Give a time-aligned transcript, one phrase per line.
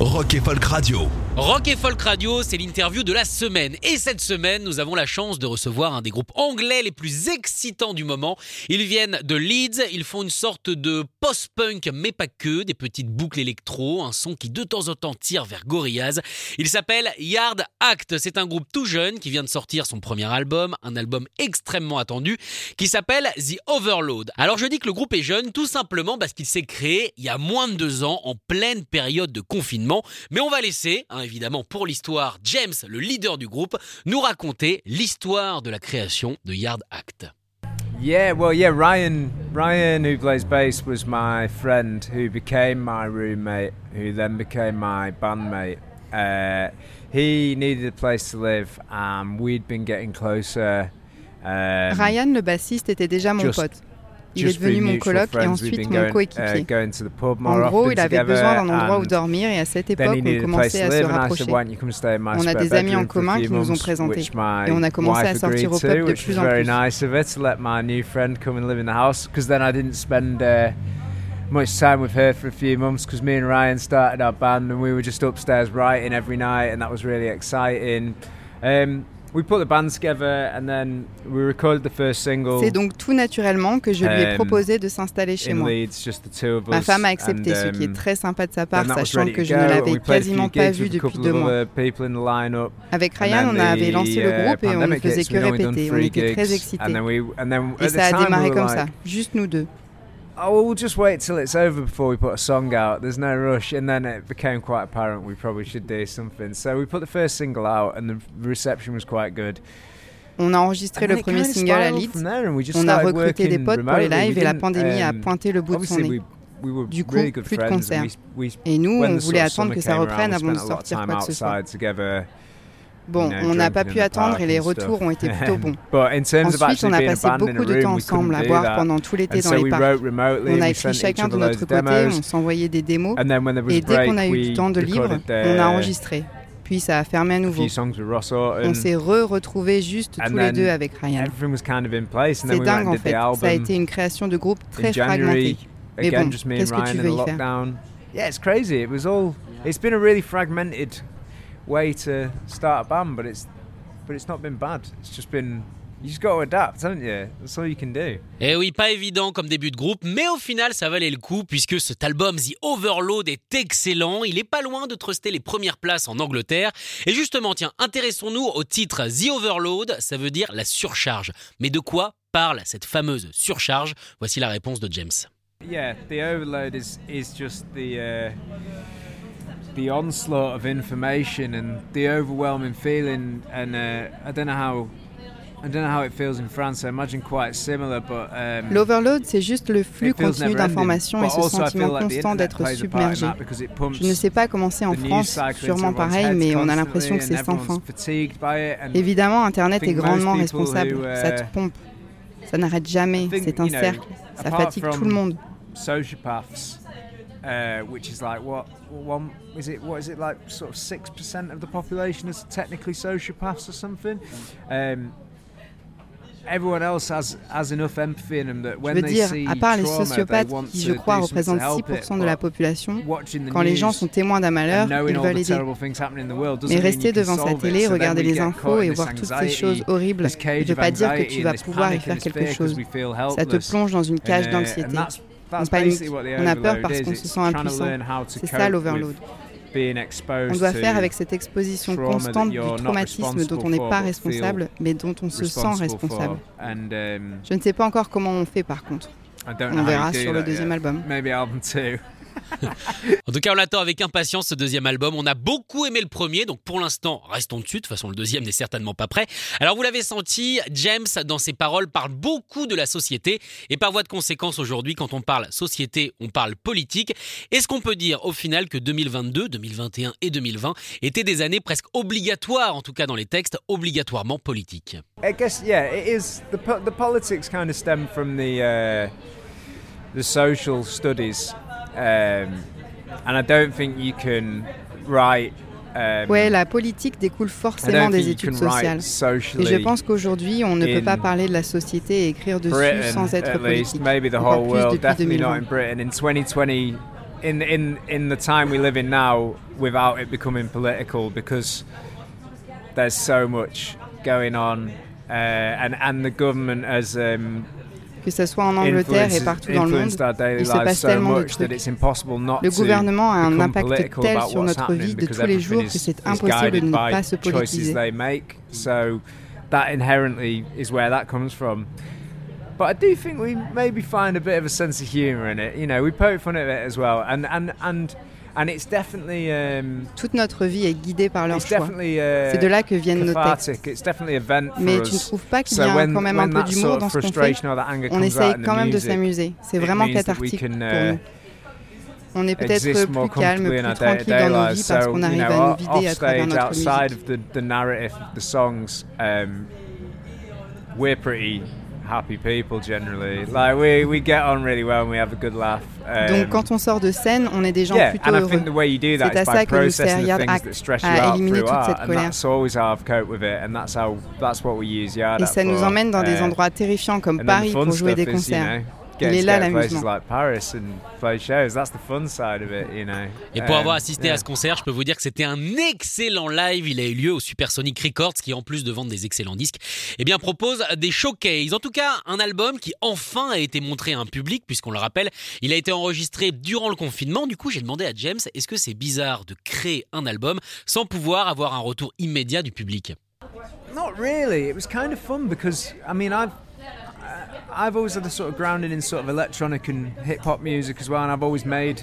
[0.00, 1.08] Rock et Folk Radio.
[1.36, 3.76] Rock et Folk Radio, c'est l'interview de la semaine.
[3.82, 7.28] Et cette semaine, nous avons la chance de recevoir un des groupes anglais les plus
[7.28, 8.36] excitants du moment.
[8.68, 13.08] Ils viennent de Leeds, ils font une sorte de post-punk, mais pas que, des petites
[13.08, 16.20] boucles électro, un son qui de temps en temps tire vers Gorillaz.
[16.58, 18.18] Il s'appelle Yard Act.
[18.18, 21.98] C'est un groupe tout jeune qui vient de sortir son premier album, un album extrêmement
[21.98, 22.36] attendu,
[22.76, 24.30] qui s'appelle The Overload.
[24.36, 27.24] Alors je dis que le groupe est jeune tout simplement parce qu'il s'est créé il
[27.24, 29.87] y a moins de deux ans, en pleine période de confinement.
[30.30, 33.76] Mais on va laisser, hein, évidemment pour l'histoire, James, le leader du groupe,
[34.06, 37.26] nous raconter l'histoire de la création de Yard Act.
[38.00, 43.72] Yeah, well, yeah, Ryan, Ryan, who plays bass, was my friend who became my roommate,
[43.92, 45.78] who then became my bandmate.
[46.12, 46.70] Uh,
[47.12, 50.92] he needed a place to live, and we'd been getting closer.
[51.44, 53.82] Um, Ryan, le bassiste, était déjà mon just- pote.
[54.38, 56.60] Il est devenu mon coloc et ensuite mon coéquipier.
[56.60, 60.06] uh, more En gros, il avait besoin d'un endroit où dormir et à cette époque,
[60.24, 61.44] on commençait à se rapprocher.
[61.44, 63.50] said, "Why don't you come stay in my On a des amis en commun qui
[63.50, 64.20] nous ont months?" présentés.
[64.66, 66.72] Et on a commencé à sortir au pub de plus was en very plus.
[66.72, 69.46] nice of her to let my new friend come and live in the house because
[69.48, 70.70] then I didn't spend uh,
[71.50, 74.70] much time with her for a few months because me and Ryan started our band
[74.70, 78.14] and we were just upstairs writing every night and that was really exciting.
[78.62, 82.96] Um, we put the band together and then we recorded the first single C'est donc
[82.96, 85.70] tout naturellement que je lui ai Um, proposé de s'installer chez moi.
[85.70, 86.70] Leeds, just the two of us.
[86.70, 89.26] Ma femme a accepté, and, ce qui est um, très sympa de sa part, sachant
[89.26, 91.64] que je ne l'avais quasiment pas vu depuis deux mois.
[92.92, 95.90] Avec Ryan, on avait lancé le uh, groupe et on ne faisait que répéter.
[95.92, 96.84] On était très excités.
[97.80, 99.66] Et ça a démarré comme ça, juste nous deux.
[100.40, 103.02] Oh, well, just wait till it's over before we put a song out.
[103.02, 103.72] There's no rush.
[103.72, 106.54] And then it became quite apparent we probably should do something.
[106.54, 109.60] So we put the first single out, and the reception was quite good.
[110.38, 112.22] On a enregistré le premier single à Leeds.
[112.76, 115.62] On a recruté des potes pour les lives et la pandémie a um, pointé le
[115.62, 116.08] bout de son nez.
[116.08, 116.20] we,
[116.62, 118.04] we were Du coup, really plus de concerts.
[118.64, 121.62] Et nous, on voulait attendre que ça reprenne avant de sortir quoi que ce soit.
[123.08, 125.74] Bon, on n'a pas pu attendre et les retours ont été plutôt bons.
[125.92, 129.70] Ensuite, on a passé beaucoup de temps ensemble à boire pendant tout l'été dans les
[129.70, 130.00] parcs.
[130.46, 133.16] On a écrit chacun de notre côté, on s'envoyait des démos.
[133.70, 136.24] Et dès qu'on a eu du temps de libre, on a enregistré.
[136.64, 137.62] Puis ça a fermé à nouveau.
[137.64, 141.24] On s'est re-retrouvés juste tous les deux avec Ryan.
[141.24, 143.12] Everything was kind of in place, and C'est dingue en fait.
[143.12, 145.56] Ça a été une création de groupe très fragmentée.
[145.96, 147.66] Mais bon, qu'est-ce que tu veux y faire?
[148.14, 148.82] Yeah, it's crazy.
[148.82, 149.34] It was all.
[149.64, 151.02] It's been a really fragmented
[151.68, 153.46] way to start a band, but it's
[154.06, 154.80] but it's not been bad.
[155.00, 155.62] It's just been.
[156.00, 157.28] You just got to adapt, haven't you?
[157.40, 158.20] That's all you can do.
[158.38, 161.42] Eh oui, pas évident comme début de groupe, mais au final ça valait le coup
[161.42, 164.22] puisque cet album The Overload est excellent.
[164.22, 166.70] Il est pas loin de truster les premières places en Angleterre.
[167.06, 171.32] Et justement, tiens, intéressons-nous au titre The Overload, ça veut dire la surcharge.
[171.58, 173.94] Mais de quoi parle cette fameuse surcharge?
[174.20, 175.10] Voici la réponse de James.
[175.68, 178.30] Yeah, the overload is is just the uh,
[179.78, 183.42] the onslaught of information and the overwhelming feeling.
[183.52, 184.88] And uh, I don't know how
[185.60, 186.84] I don't know how it feels in France.
[186.84, 191.42] I imagine quite similar, but um, L'overload, c'est juste le flux continu d'informations et ce
[191.48, 193.26] sentiment like constant d'être submergé.
[193.26, 196.54] that because it pumps Je ne sais pas comment c'est en France, sûrement pareil, mais
[196.54, 197.80] on a l'impression que c'est sans fin.
[198.94, 200.94] Évidemment, Internet est grandement responsable.
[200.94, 201.72] who, uh, Ça te pompe.
[202.50, 203.28] Ça n'arrête jamais.
[203.32, 204.06] C'est un cercle.
[204.36, 205.36] Ça fatigue tout le monde.
[207.44, 209.82] Uh, which is like what one is it?
[209.82, 210.38] What is it like?
[210.50, 214.20] Sort of six percent of the population is technically sociopaths or something?
[214.70, 215.12] Um,
[216.48, 219.76] everyone else has has enough empathy in them that Je they dire, see à part
[219.76, 223.52] les trauma, sociopathes qui, je crois, représentent help it, 6% de la population, watching the
[223.52, 225.44] quand les gens sont témoins d'un malheur, ils all veulent the aider.
[225.44, 228.80] terrible things happening in the world doesn't Mais rester devant sa télé, regarder les infos
[228.80, 231.54] et voir toutes ces choses horribles ne cage veut pas dire que anxiety tu vas
[231.54, 232.76] pouvoir y faire quelque chose.
[233.36, 234.96] Ça te plonge dans une cage uh, d'anxiété.
[235.52, 236.02] On panique.
[236.38, 237.86] On a peur parce qu'on se sent impuissant.
[238.28, 239.14] C'est ça l'overload.
[239.74, 244.94] On doit faire avec cette exposition constante du traumatisme dont on n'est pas responsable, mais
[244.94, 246.36] dont on se sent responsable.
[246.60, 249.10] um, Je ne sais pas encore comment on fait par contre.
[249.46, 251.02] On verra sur le deuxième album.
[253.26, 255.14] En tout cas, on l'attend avec impatience ce deuxième album.
[255.14, 257.76] On a beaucoup aimé le premier, donc pour l'instant, restons dessus.
[257.76, 259.26] De toute façon, le deuxième n'est certainement pas prêt.
[259.60, 263.40] Alors, vous l'avez senti, James, dans ses paroles, parle beaucoup de la société.
[263.70, 267.14] Et par voie de conséquence, aujourd'hui, quand on parle société, on parle politique.
[267.50, 271.86] Est-ce qu'on peut dire au final que 2022, 2021 et 2020 étaient des années presque
[271.92, 274.96] obligatoires, en tout cas dans les textes, obligatoirement politiques?
[275.22, 276.42] I guess yeah, it is.
[276.50, 279.08] The the politics kind of stem from the uh,
[280.14, 280.22] the
[281.98, 282.54] um,
[283.26, 284.64] and I don't think you can
[285.06, 285.52] write.
[285.94, 288.98] Um, Ouais, la politique découle forcément des études sociales.
[288.98, 292.74] Et je pense qu'aujourd'hui, on ne peut pas parler de la société et écrire dessus
[292.74, 294.00] Britain, sans être politique.
[294.00, 295.98] maybe the whole plus world, definitely not in Britain.
[295.98, 296.94] In 2020,
[297.42, 301.84] in in in the time we live in now, without it becoming political, because
[302.94, 304.90] there's so much going on,
[305.28, 307.64] uh, and and the government has um,
[308.24, 310.10] Que ce soit en Angleterre et partout dans le monde,
[310.58, 311.68] il se passe tellement de trucs.
[311.68, 316.26] Le gouvernement a un impact tel sur notre vie de tous les jours que c'est
[316.26, 317.94] impossible de ne pas se politiser.
[319.70, 321.86] that inherently is where that comes from.
[322.76, 325.58] But I do think we maybe find a bit of a sense of humour in
[325.58, 325.76] it.
[325.76, 328.14] You know, we poke fun at it as well, and and and
[328.58, 331.86] and it's definitely um, Toute notre vie est guidée par leurs it's choix.
[332.16, 333.70] uh, C'est de là que viennent nos textes.
[334.80, 336.98] Mais tu ne trouves pas qu'il y So a when, quand même un peu d'humour
[336.98, 337.54] dans ce qu'on fait?
[338.10, 339.52] On essaye quand même de s'amuser.
[339.62, 341.18] C'est vraiment cathartique can, pour uh, nous.
[342.34, 345.68] On est peut-être plus calme, plus tranquille dans nos vies parce So, qu'on arrive à
[345.68, 346.88] nous vider à travers notre musique.
[352.08, 353.44] Happy people generally.
[353.46, 355.82] Like we, we get on really well and we have a good laugh.
[356.06, 358.40] Um, Donc quand on sort de scène, on est des gens yeah, plutôt and I
[358.40, 358.48] heureux.
[358.50, 360.74] think the way you do that C'est à is ça by processing the things that
[360.74, 362.22] stress you out through toute art, cette and colère.
[362.22, 365.42] that's always how I've coped with it, and that's how that's what we use Yard
[365.42, 368.26] Et ça nous emmène dans des Uh, endroits terrifiants comme Paris pour jouer des is,
[368.26, 368.64] you concerts.
[368.80, 368.84] know,
[369.18, 371.74] getting to go places like Paris and play shows.
[371.74, 373.26] That's the fun side of it, you know.
[373.54, 374.34] Et pour Um, avoir assisté yeah.
[374.34, 376.88] à ce concert, je peux vous dire que c'était un excellent live.
[376.88, 379.76] Il a eu lieu au Supersonic Records, qui en plus de vendre des excellents disques,
[380.18, 381.74] eh bien propose des showcases.
[381.74, 384.98] En tout cas, un album qui enfin a été montré à un public, puisqu'on le
[384.98, 385.30] rappelle,
[385.62, 387.46] il a été enregistré durant le confinement.
[387.46, 391.04] Du coup, j'ai demandé à James, est-ce que c'est bizarre de créer un album sans
[391.06, 393.14] pouvoir avoir un retour immédiat du public?
[393.94, 394.68] Not really.
[394.68, 396.50] It was kind of fun because I mean I've
[397.78, 401.00] I've always had a sort of grounding in sort of electronic and hip hop music
[401.00, 402.02] as well, and I've always made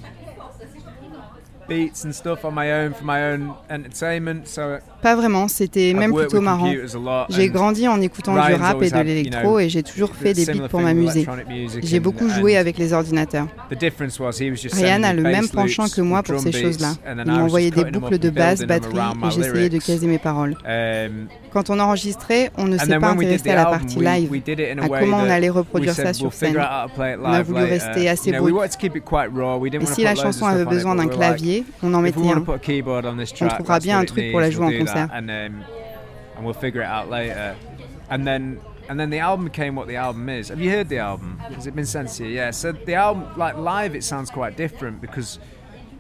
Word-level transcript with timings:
beats 1.68 2.06
and 2.06 2.16
stuff 2.16 2.46
on 2.46 2.54
my 2.54 2.72
own 2.72 2.94
for 2.94 3.04
my 3.04 3.26
own 3.26 3.58
entertainment. 3.70 4.48
So 4.48 4.80
Pas 5.06 5.14
vraiment, 5.16 5.48
c'était 5.48 5.94
même 5.94 6.12
plutôt 6.12 6.42
marrant. 6.42 6.74
J'ai 7.30 7.50
and 7.50 7.54
grandi 7.54 7.88
en 7.88 8.02
écoutant 8.02 8.34
du 8.34 8.54
rap 8.56 8.82
et 8.82 8.90
de 8.90 9.00
l'électro 9.02 9.60
et 9.60 9.70
j'ai 9.70 9.84
toujours 9.84 10.16
fait 10.16 10.34
des 10.34 10.48
beats 10.48 10.68
pour 10.68 10.82
m'amuser. 10.82 11.28
J'ai 11.84 12.00
beaucoup 12.00 12.28
joué 12.28 12.58
avec 12.58 12.80
les 12.80 12.92
ordinateurs. 12.92 13.46
The 13.70 13.78
difference 13.78 14.20
was 14.20 14.40
he 14.40 14.50
was 14.50 14.56
just 14.56 14.74
Ryan 14.74 15.04
a 15.04 15.14
le 15.14 15.22
même 15.22 15.48
penchant 15.48 15.88
que 15.90 16.02
moi 16.02 16.24
pour 16.24 16.40
ces 16.40 16.52
choses-là. 16.52 16.94
Il 17.24 17.32
m'envoyait 17.32 17.70
des 17.70 17.86
boucles 17.86 18.18
de 18.18 18.32
basse, 18.32 18.64
batterie 18.64 18.98
et 18.98 19.30
j'essayais 19.30 19.70
de 19.70 19.78
caser 19.78 20.08
mes 20.08 20.18
paroles. 20.18 20.58
Um, 20.68 21.28
Quand 21.54 21.70
on 21.70 21.80
enregistrait, 21.80 22.52
on 22.58 22.66
ne 22.66 22.78
s'est 22.78 22.98
pas 22.98 23.10
intéressé 23.10 23.52
à 23.52 23.56
la 23.56 23.66
partie 23.66 24.00
live, 24.00 24.42
à 24.82 24.90
comment 24.90 25.18
on 25.18 25.30
allait 25.30 25.50
reproduire 25.50 25.94
ça 25.94 26.14
sur 26.14 26.34
scène. 26.34 26.58
On 26.58 27.32
a 27.32 27.44
voulu 27.44 27.64
rester 27.64 28.10
assez 28.10 28.32
know, 28.32 28.44
we 28.44 28.52
brut. 28.52 29.76
Et 29.76 29.86
si 29.86 30.02
la 30.02 30.16
chanson 30.16 30.48
avait 30.48 30.66
besoin 30.66 30.96
d'un 30.96 31.08
clavier, 31.08 31.64
on 31.84 31.94
en 31.94 32.02
mettait 32.02 32.20
un. 32.22 32.44
on 32.44 33.48
trouvera 33.48 33.80
bien 33.80 34.00
un 34.00 34.06
truc 34.06 34.32
pour 34.32 34.40
la 34.40 34.50
jouer 34.50 34.66
en 34.66 34.72
we'll 34.86 34.95
do 34.96 35.00
that, 35.02 35.10
concert. 35.10 35.32
And, 35.34 35.56
um, 35.56 35.66
and 36.36 36.46
we'll 36.46 36.54
figure 36.54 36.82
it 36.82 36.86
out 36.86 37.10
later. 37.10 37.56
And 38.10 38.26
then 38.28 38.60
and 38.88 39.00
then 39.00 39.10
the 39.10 39.20
album 39.20 39.46
became 39.46 39.76
what 39.76 39.88
the 39.88 39.96
album 39.96 40.30
is. 40.30 40.50
Have 40.50 40.62
you 40.62 40.70
heard 40.70 40.90
the 40.90 41.00
album? 41.00 41.40
Has 41.40 41.66
it 41.66 41.76
been 41.76 41.86
sent 41.88 42.10
to 42.10 42.24
you? 42.26 42.30
Yeah. 42.36 42.52
So 42.52 42.72
the 42.72 42.94
album, 42.96 43.36
like 43.38 43.58
live, 43.58 43.96
it 43.96 44.04
sounds 44.04 44.30
quite 44.30 44.56
different 44.58 45.02
because 45.02 45.40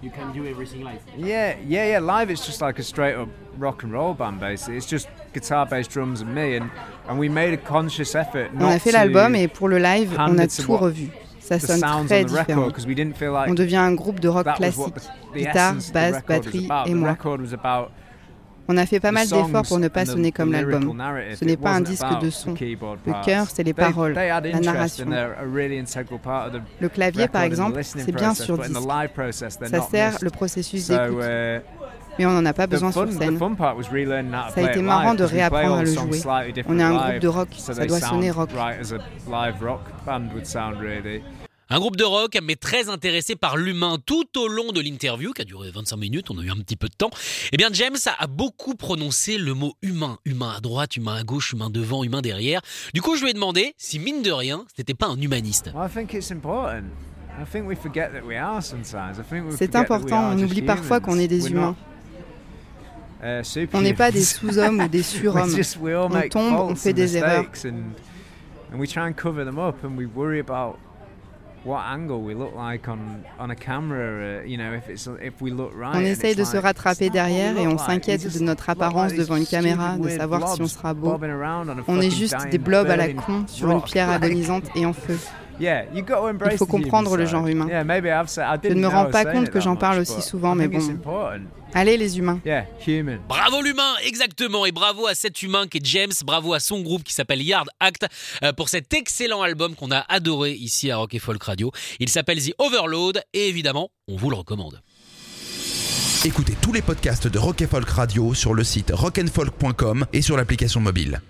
You 0.01 0.11
can 0.11 0.31
do 0.33 0.45
everything 0.45 0.83
live. 0.83 1.01
yeah, 1.17 1.55
yeah, 1.65 1.87
yeah. 1.93 1.99
Live, 1.99 2.29
it's 2.29 2.45
just 2.45 2.61
like 2.61 2.77
a 2.77 2.83
straight 2.83 3.15
up 3.15 3.29
rock 3.57 3.81
and 3.83 3.91
roll 3.91 4.13
band. 4.13 4.39
Basically, 4.39 4.77
it's 4.77 4.85
just 4.85 5.07
guitar, 5.33 5.65
bass, 5.65 5.87
drums, 5.87 6.21
and 6.21 6.35
me. 6.35 6.57
And 6.57 6.69
and 7.07 7.17
we 7.17 7.27
made 7.27 7.53
a 7.53 7.57
conscious 7.57 8.13
effort. 8.13 8.51
On 8.51 8.57
a 8.57 8.59
not 8.73 8.81
fait 8.81 8.91
to 8.91 8.97
l'album 8.97 9.33
et 9.35 9.47
pour 9.47 9.69
le 9.69 9.79
live, 9.79 10.13
on 10.13 10.15
a 10.15 10.27
hand 10.27 10.39
it 10.41 10.51
to 10.51 10.61
tout 10.63 10.71
what 10.73 10.81
revu. 10.83 11.09
Ça 11.39 11.59
the 11.59 11.67
sonne 11.67 11.79
sounds 11.79 12.07
très 12.09 12.23
on 12.23 12.27
the 12.27 12.33
record 12.33 12.47
différent. 12.47 12.67
because 12.67 12.85
we 12.87 12.93
didn't 12.95 13.17
feel 13.17 13.31
like 13.31 13.49
On 13.49 13.55
devient 13.55 13.77
un 13.77 13.95
groupe 13.95 14.19
de 14.19 14.29
rock 14.29 14.45
that 14.45 14.59
was 14.59 14.75
classique. 14.75 14.79
what 14.79 14.95
the, 14.95 15.39
the 15.39 15.45
Guitare, 15.45 15.55
essence 15.55 15.87
of 15.87 15.93
the 15.93 15.93
basse, 15.93 16.13
record 16.13 16.45
was 16.45 16.45
batterie 16.53 16.65
about. 16.65 16.87
et 16.89 16.93
moi. 16.93 17.89
On 18.67 18.77
a 18.77 18.85
fait 18.85 18.99
pas 18.99 19.11
mal 19.11 19.27
d'efforts 19.27 19.63
pour 19.67 19.79
ne 19.79 19.87
pas 19.87 20.05
sonner 20.05 20.31
comme 20.31 20.51
l'album. 20.51 21.01
Ce 21.35 21.45
n'est 21.45 21.57
pas 21.57 21.71
un 21.71 21.81
disque 21.81 22.05
de 22.21 22.29
son. 22.29 22.53
Le 22.53 23.25
cœur, 23.25 23.47
c'est 23.53 23.63
les 23.63 23.73
paroles, 23.73 24.13
la 24.13 24.59
narration. 24.59 25.05
Le 26.79 26.89
clavier, 26.89 27.27
par 27.27 27.43
exemple, 27.43 27.83
c'est 27.83 28.11
bien 28.11 28.33
sur 28.33 28.57
disque. 28.57 28.77
Ça 29.65 29.81
sert 29.81 30.17
le 30.21 30.29
processus 30.29 30.87
d'écoute. 30.87 31.23
uh, 31.23 31.61
Mais 32.17 32.25
on 32.25 32.31
n'en 32.31 32.45
a 32.45 32.53
pas 32.53 32.67
besoin 32.67 32.91
sur 32.91 33.11
scène. 33.11 33.37
Ça 33.37 34.61
a 34.61 34.69
été 34.69 34.81
marrant 34.81 35.13
de 35.13 35.23
réapprendre 35.23 35.75
à 35.75 35.83
le 35.83 35.93
jouer. 35.93 36.21
On 36.67 36.79
est 36.79 36.83
un 36.83 36.95
groupe 36.95 37.19
de 37.19 37.27
rock, 37.27 37.49
ça 37.57 37.85
doit 37.85 37.99
sonner 37.99 38.31
rock. 38.31 38.49
Un 41.75 41.79
groupe 41.79 41.97
de 41.97 42.05
rock, 42.05 42.37
mais 42.41 42.55
très 42.55 42.87
intéressé 42.87 43.35
par 43.35 43.57
l'humain 43.57 43.97
tout 44.05 44.23
au 44.37 44.47
long 44.47 44.71
de 44.71 44.79
l'interview, 44.79 45.33
qui 45.33 45.41
a 45.41 45.43
duré 45.43 45.71
25 45.71 45.97
minutes, 45.97 46.31
on 46.31 46.37
a 46.37 46.41
eu 46.41 46.49
un 46.49 46.55
petit 46.55 46.77
peu 46.77 46.87
de 46.87 46.93
temps. 46.93 47.09
Eh 47.51 47.57
bien, 47.57 47.67
James 47.73 47.97
a 48.17 48.27
beaucoup 48.27 48.75
prononcé 48.75 49.37
le 49.37 49.53
mot 49.53 49.73
humain. 49.81 50.17
Humain 50.23 50.53
à 50.55 50.61
droite, 50.61 50.95
humain 50.95 51.15
à 51.15 51.23
gauche, 51.23 51.51
humain 51.51 51.69
devant, 51.69 52.05
humain 52.05 52.21
derrière. 52.21 52.61
Du 52.93 53.01
coup, 53.01 53.17
je 53.17 53.23
lui 53.23 53.31
ai 53.31 53.33
demandé 53.33 53.73
si, 53.77 53.99
mine 53.99 54.21
de 54.21 54.31
rien, 54.31 54.63
c'était 54.73 54.93
pas 54.93 55.07
un 55.07 55.19
humaniste. 55.19 55.69
C'est 59.57 59.75
important, 59.75 60.29
on 60.31 60.39
oublie 60.39 60.61
parfois 60.61 61.01
qu'on 61.01 61.19
est 61.19 61.27
des 61.27 61.49
humains. 61.49 61.75
uh, 63.21 63.41
On 63.73 63.81
n'est 63.81 63.93
pas 63.93 64.11
des 64.11 64.23
sous-hommes 64.23 64.79
ou 64.79 64.87
des 64.87 65.03
surhommes. 65.03 65.53
On 65.81 66.29
tombe, 66.29 66.53
on 66.71 66.75
fait 66.75 66.91
and 66.91 66.93
des 66.93 67.17
erreurs. 67.17 67.45
What 71.65 71.81
angle 71.85 72.21
we 72.21 72.33
look 72.33 72.55
like 72.55 72.87
on, 72.87 73.23
on 73.39 73.49
a 73.49 73.55
camera, 73.55 74.41
uh, 74.41 74.43
you 74.45 74.57
know, 74.57 74.73
if, 74.73 74.87
it's, 74.89 75.07
if 75.21 75.41
we 75.41 75.51
look 75.51 75.71
right. 75.75 75.95
On 75.95 76.05
essaye 76.05 76.35
de 76.35 76.43
se 76.43 76.57
rattraper 76.57 77.09
derrière 77.09 77.57
et 77.57 77.67
on 77.67 77.77
s'inquiète 77.77 78.31
de 78.37 78.43
notre 78.43 78.69
apparence 78.69 79.13
devant 79.13 79.35
une 79.35 79.47
caméra, 79.47 79.97
de 79.97 80.09
savoir 80.09 80.53
si 80.53 80.61
on 80.61 80.67
sera 80.67 80.93
beau. 80.93 81.17
on 81.87 82.01
est 82.01 82.11
juste 82.11 82.35
des 82.51 82.57
blobs 82.57 82.87
à 82.87 82.95
la 82.95 83.13
con 83.13 83.45
sur 83.47 83.71
une 83.71 83.81
pierre 83.81 84.09
agonisante 84.09 84.65
et 84.75 84.85
en 84.85 84.93
feu. 84.93 85.17
Yeah, 85.59 85.85
you 85.93 86.01
got 86.03 86.15
to 86.15 86.27
embrace 86.29 86.53
Il 86.53 86.57
faut 86.57 86.65
the 86.65 86.69
human 86.69 86.83
comprendre 86.83 87.17
le 87.17 87.25
genre 87.25 87.47
humain. 87.47 87.67
Je 87.69 88.69
ne 88.69 88.79
me 88.79 88.87
rends 88.87 89.05
pas 89.05 89.25
compte 89.25 89.47
it 89.47 89.51
que 89.51 89.59
j'en 89.61 89.75
parle 89.75 89.99
aussi 89.99 90.15
but 90.15 90.21
souvent, 90.21 90.55
mais 90.55 90.67
bon. 90.67 90.79
Allez 91.73 91.97
les 91.97 92.17
humains. 92.17 92.39
Bravo 93.27 93.61
l'humain, 93.61 93.95
exactement, 94.05 94.65
et 94.65 94.71
bravo 94.71 95.07
à 95.07 95.13
cet 95.13 95.43
humain 95.43 95.67
qui 95.67 95.79
est 95.79 95.85
James, 95.85 96.13
bravo 96.25 96.53
à 96.53 96.61
son 96.61 96.81
groupe 96.81 97.03
qui 97.03 97.13
s'appelle 97.13 97.41
Yard 97.41 97.67
Act 97.81 98.07
euh, 98.43 98.53
pour 98.53 98.69
cet 98.69 98.93
excellent 98.93 99.41
album 99.41 99.75
qu'on 99.75 99.91
a 99.91 99.99
adoré 100.07 100.53
ici 100.53 100.89
à 100.89 100.97
Rock 100.97 101.13
et 101.15 101.19
Folk 101.19 101.43
Radio. 101.43 101.71
Il 101.99 102.07
s'appelle 102.07 102.41
The 102.41 102.53
Overload 102.59 103.21
et 103.33 103.49
évidemment, 103.49 103.89
on 104.07 104.15
vous 104.15 104.29
le 104.29 104.37
recommande. 104.37 104.81
Écoutez 106.23 106.55
tous 106.61 106.71
les 106.71 106.81
podcasts 106.81 107.27
de 107.27 107.37
Rock 107.37 107.61
and 107.61 107.67
Folk 107.69 107.89
Radio 107.89 108.33
sur 108.33 108.53
le 108.53 108.63
site 108.63 108.91
rockandfolk.com 108.93 110.05
et 110.13 110.21
sur 110.21 110.37
l'application 110.37 110.79
mobile. 110.79 111.21